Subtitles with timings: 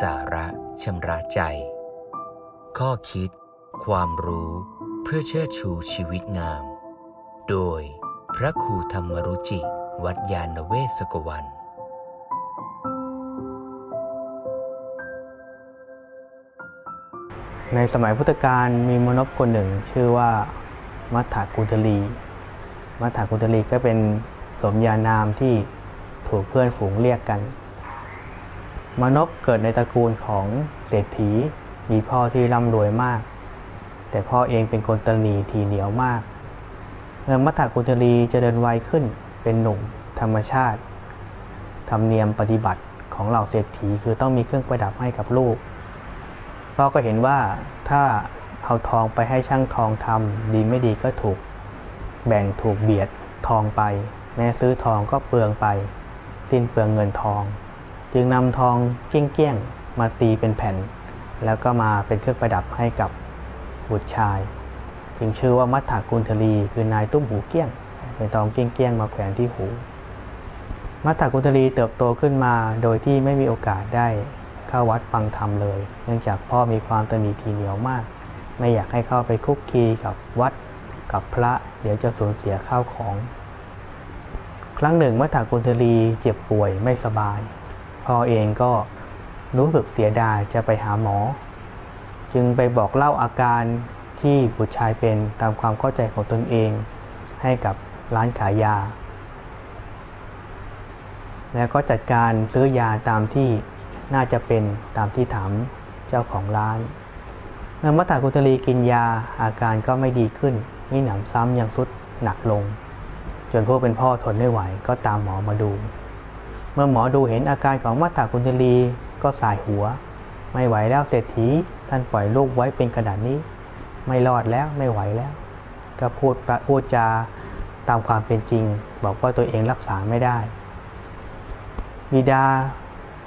[0.00, 0.46] สาระ
[0.82, 1.40] ชำระใจ
[2.78, 3.30] ข้อคิด
[3.84, 4.50] ความรู้
[5.02, 6.64] เพื่อเชิดชูชีวิตงาม
[7.48, 7.80] โดย
[8.36, 9.60] พระครูธรรมรุจิ
[10.04, 11.44] วัดยาณเวศกวัน
[17.74, 20.30] ในสมัยพุทธกาลมีมนุษย์คนหนึ่ง ชื่อว่า
[21.14, 22.00] มัทธากุฎลี
[23.00, 23.98] มัทธากุฎลีก็เป็น
[24.62, 25.54] สมญานามที่
[26.28, 27.40] ถูกเพื่อนฝูงเรียกกัน
[29.00, 30.46] มนพเกิดในตระกูลของ
[30.88, 31.30] เศรษฐี
[31.90, 33.20] มีพ่อที่ร่ำรวยมาก
[34.10, 36.20] แต่พ่อเองเป็นคนตนีทีเหนียวมาก
[37.22, 39.04] เมื่อมัทธกุฎลีเจริญวัยขึ้น
[39.42, 39.78] เป็นหนุ่ม
[40.20, 40.80] ธรรมชาติ
[41.90, 42.82] ธรรมเนียมปฏิบัติ
[43.14, 45.56] ของเหล่าเศรษฐีคือต้องมีเครื่องประดับให้กับลูก
[46.76, 47.38] พ่อก็เห็นว่า
[47.90, 48.02] ถ้า
[48.64, 51.38] เอาทองไปให้ช่างทองทำดีไม่ดีก็ถูก
[52.26, 53.08] แบ่งถูกเบียด
[53.48, 53.82] ทองไป
[54.36, 55.66] แม้ซื้อทองก็เปลืองไป
[56.50, 57.42] สิ้นเปลืองเงินทอง
[58.12, 58.76] จึงนำทอง
[59.08, 60.76] เกี้ยงๆมาตีเป็นแผ่น
[61.44, 63.10] แล้วก็มาเป็นเครื่องประดับให้กับ
[63.90, 64.38] บุตรชาย
[65.18, 67.68] จึงชื่อว่ามัทธากุลทลีคือนายตุ้มหูเกี้ยง
[68.16, 69.66] เป็นทองเกี้ยงๆมาแขวนที่หู
[71.04, 74.08] มัทธากุลทลีเติบโตขึ้นมาโดยที่ไม่มีโอกาสได้
[74.68, 78.04] เข้าวัดฟังธรรมเลย เนื่องจากพ่อมีความตนีทีเหนียวมาก
[78.58, 80.52] ไม่อยากให้เข้าไปคุกคีกับวัด
[81.12, 83.14] กับพระเดี๋ยวจะสูญเสียข้าวของ
[84.78, 87.40] ครั้งหนึ่งมัทธากุลทลีเจ็บป่วยไม่สบาย
[88.06, 88.72] พ่อเองก็
[89.58, 91.18] รู้สึกเสียดายจะไปหาหมอ
[92.32, 93.62] จึงไปบอกเล่าอาการ
[94.20, 96.70] ที่บุตรชายเป็นตามความเข้าใจของตนเอง
[97.42, 97.74] ให้กับ
[98.14, 98.76] ร้านขายยา
[101.54, 103.48] แล้วก็จัดการซื้อยาตามที่
[104.14, 104.62] น่าจะเป็น
[104.96, 105.50] ตามที่ถาม
[106.08, 106.78] เจ้าของร้าน
[107.78, 109.04] เมื่อมัตตากุตลีกินยา
[109.42, 110.54] อาการก็ไม่ดีขึ้น
[110.90, 111.88] มีหนำซ้ำยังสุด
[112.22, 112.62] หนักลง
[113.52, 115.70] จนพวกเป็นพ่อทนไม่ไหวก็ตามหมอมาดู
[116.74, 118.76] เมื่อหมอดูเห็นอาการของมัตตากุตลี
[119.22, 119.84] ก็สายหัว
[120.52, 121.48] ไม่ไหวแล้วเศรษฐี
[121.88, 123.38] ท่านปล่อยลูกไว้เป็นกระดาษนี้
[124.06, 125.32] ไม่รอดแล้วไม่ไหวแล้ว
[126.00, 126.34] ก็พูด
[126.66, 127.06] พูดจา
[127.88, 128.64] ตามความเป็นจริง
[129.04, 130.36] บอกว่าตัวเองรักษาไม่ได้
[132.12, 132.44] บิดา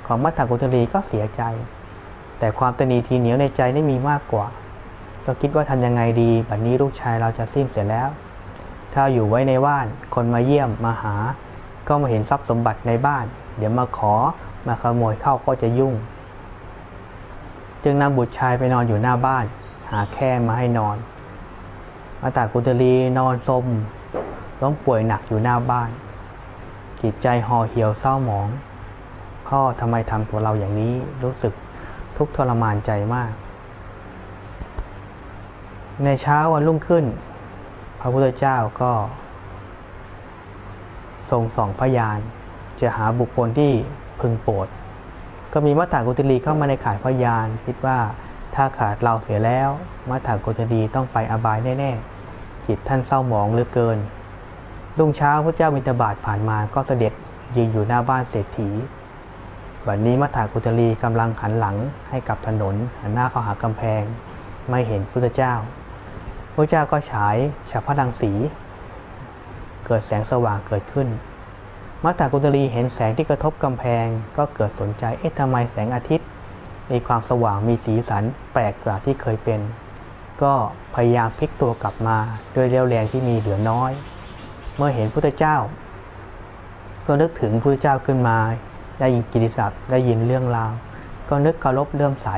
[0.07, 1.41] ของมัทธกุตรีก็เสียใจ
[2.39, 4.47] แต่ความตนีทีเหนียวในใจได้มีมากกว่า
[5.25, 8.09] ก็คิดว่าทำยังไงดีบัดนนี้ลูกชายเราจะสิ้นเสียแล้ว
[8.93, 9.85] ถ้าอยู่ไว้ในบ้าน
[10.15, 11.15] คนมาเยี่ยมมาหา
[11.87, 13.25] ก็มาเห็นทรัพย์สมบัติในบ้าน
[13.57, 14.13] เดี๋ยวมาขอ
[14.67, 15.93] มาขโมยเข้าก็จะยุ่ง
[17.83, 19.45] จึงนำบุตรชายไปนอนอยู่หน้าบ้าน
[19.91, 20.97] หาแค่มาให้นอน
[22.21, 23.65] มาตากุตลีนอนสม
[24.61, 25.89] ล้มป่วยหนักอยู่หน้าบ้าน
[27.01, 28.47] จิตใจห่อเหี่ยวเศร้าหมอง
[29.47, 31.53] พ่อทำไมทำตัวเราอย่างนี้รู้สึก
[32.17, 33.31] ทุกข์ทรมานใจมาก
[36.03, 37.05] ในเช้าวันรุ่งขึ้น
[37.99, 38.91] พระพุทธเจ้าก็
[41.31, 42.19] ทรงส่องพยาน
[42.79, 43.71] จะหาบุคคลที่
[44.19, 44.67] พึงโปรด
[45.53, 47.97] ก็มีมัตตากุตลีเข้ามาในข่ายพยาน คิดว่า
[48.55, 49.69] ถ้าขาดเราเสียแล้ว
[50.09, 53.97] มัตตากุตลีต้องไปอบายแน่ๆจิตท่านเศร้าหมองเหลือเกิน
[54.97, 57.13] รุ่งเช้าพระเจ้ามิตรบาทผ่านมาก็เสด็จ
[57.55, 58.69] ยืนอยู่หน้าบ้านเศรษฐี
[59.87, 61.75] วันนี้มัทธากุตลีกำลังหันหลัง
[62.09, 64.03] ให้กับถนนหันหน้าเข้าหากำแพง
[64.69, 65.53] ไม่เห็นพุทธเจ้า
[66.53, 67.35] พระเจ้าก็ฉาย
[67.69, 68.31] ฉับพลังสี
[69.85, 71.07] เกิดแสงสว่างเกิดขึ้น
[72.03, 74.05] มัทธากุตลีเห็นแสงที่กระทบกำแพง
[74.37, 76.27] ก็เกิดสนใจ เอ๊ะทำไมแสงอาทิตย์
[76.91, 78.23] มีความสว่างมีสีสัน
[78.53, 79.59] แปลกกว่าที่เคยเป็น
[80.43, 80.53] ก็
[80.95, 82.17] พยายามพลิกตัวกลับมา
[82.55, 83.91] ด้วยเรี่ยวแรงที่มีเหลือน้อย
[84.77, 85.55] เมื่อเห็นพุทธเจ้า
[87.05, 88.37] ก็นึกถึงพุทธเจ้าขึ้นมา
[88.99, 90.71] ได้ยินกิติศัพท์ได้ยินเรื่องราว
[91.29, 92.29] ก็นึกเคารพเลื่อมใส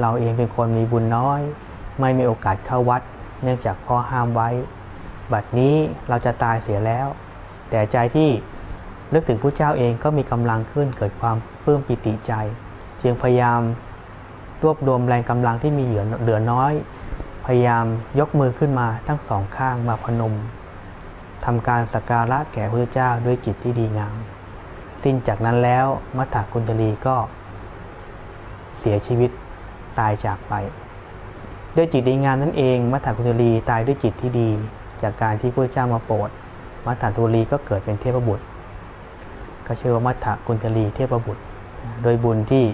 [0.00, 1.40] เราเองเป็นคนมีบุญน้อย
[2.00, 3.02] ไม่มีโอกาสเข้าวัด
[3.42, 4.48] เนื่องจากพ่อห้ามไว้
[5.32, 5.74] บัดนี้
[6.08, 7.06] เราจะตายเสียแล้ว
[7.70, 8.30] แต่ใจที่
[9.14, 12.32] นึกถึงพระเจ้าเองก็มีกำลังขึ้นเกิดความปลื้มปิติใจ
[13.02, 13.60] จึงพยายาม
[14.62, 16.72] รวบรวมแรงกำลังที่มีเหลือเหลือน้อย
[17.46, 17.84] พยายาม
[18.18, 20.34] ยกมือขึ้นมาทั้งสองข้างมาพนม
[21.44, 24.16] ทำการสักการะแก่พระเจ้าด้วยจิตที่ดีงาม
[25.02, 25.86] สิ้นจากนั้นแล้ว
[26.16, 27.16] มัทธกุณตลีก็
[28.78, 29.30] เสียชีวิต
[29.98, 30.54] ตายจากไป
[31.76, 34.50] ด้วยจิตดีงามนั่นเองมัทธกุณตลีตายด้วยจิตที่ดี
[35.02, 36.30] จากการที่พระเจ้ามาโปรด
[36.86, 38.44] มัทธกุณลีก็เกิดเป็นเทพบุตร
[39.66, 41.42] ก็ชื่อว่ามัทธกุณตลีเทพบุตร
[42.02, 42.64] โดยบุญที่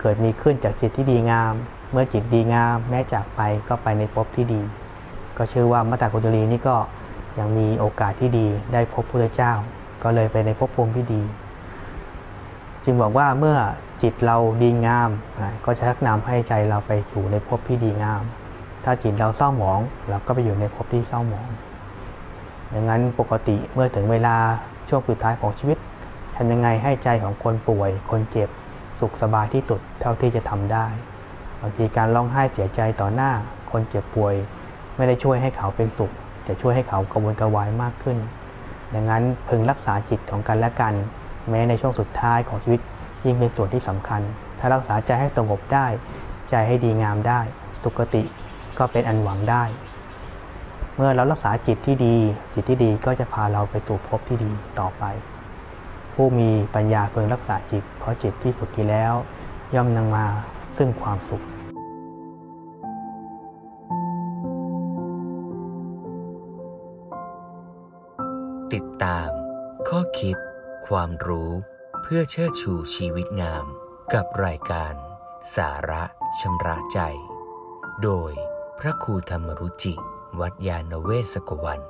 [0.00, 1.52] เกิดมีขึ้นจากจิตที่ดีงาม
[1.92, 4.60] เมื่อจิตดีงามแม้จากไปก็ไปในภพที่ดี
[5.36, 6.76] ก็ชื่อว่ามัทธกุณตลีนี่ก็
[7.38, 9.52] ยังมีโอกาสที่ดีได้พบพระเจ้า
[10.02, 11.22] ก็เลยไปในภพภูมิที่ดี
[12.84, 13.56] จึงบอกว่าเมื่อ
[14.02, 15.10] จิตเราดีงาม
[15.64, 18.22] ก็จะชักนำให้ใจเราไปอยู่ในภพที่ดีงาม
[18.84, 21.48] ถ้าจิตเราเศร้าหมอง เราก็ไปอยู่ในภพที่เศร้าหมอง
[22.74, 24.36] ดังนั้นปกติเมื่อถึงเวลา
[24.88, 25.78] ช่วงสุดท้ายของชีวิต
[26.36, 28.48] ทำยังไงให้ใจของคนป่วย คนเจ็บ
[29.00, 30.86] สุขสบายที่สุดเท่าที่จะทำได้
[31.60, 33.30] บางทีการร้องไห้เสียใจต่อหน้า
[33.70, 34.34] คนเจ็บป่วย
[34.96, 36.12] ไม่ได้ช่วยให้เขาเป็นสุข
[36.46, 38.18] จะช่วยให้เขากระวนกระวายมากขึ้น
[38.94, 40.94] ดังนั้นพึงรักษาจิตของกันและกัน
[41.50, 42.80] แม้ในช่วงสุดท้ายของชีวิต
[43.24, 44.20] ยิ่งเป็นส่วนที่สำคัญ
[44.58, 45.86] ถ้ารักษาใจให้สงบได้
[46.50, 47.40] ใจให้ดีงามได้
[47.82, 48.22] สุขติ
[48.78, 49.64] ก็เป็นอันหวังได้
[51.00, 52.16] เมื่อเรารักษาจิตที่ดี
[52.54, 55.04] จิตที่ดีก็จะพาเราไปสู่ภพที่ดีต่อไป
[56.14, 59.14] ผู้มีปัญญาเพึงรักษาจิต เพราะจิตที่ฝึกดีแล้ว
[59.74, 60.26] ย่อมนำมา
[60.76, 61.44] ซึ่งความสุข
[68.72, 69.28] ติดตาม
[69.88, 70.36] ข้อคิด
[70.88, 71.50] ความรู้
[72.02, 73.64] เพื่อเชิดชูชีวิตงาม
[74.14, 74.94] กับรายการ
[75.56, 76.02] สาระ
[76.40, 77.00] ชำระใจ
[78.02, 78.32] โดย
[78.80, 79.96] พระครูธรรมรุจิ
[80.40, 81.80] วัดยาณเวศกวัน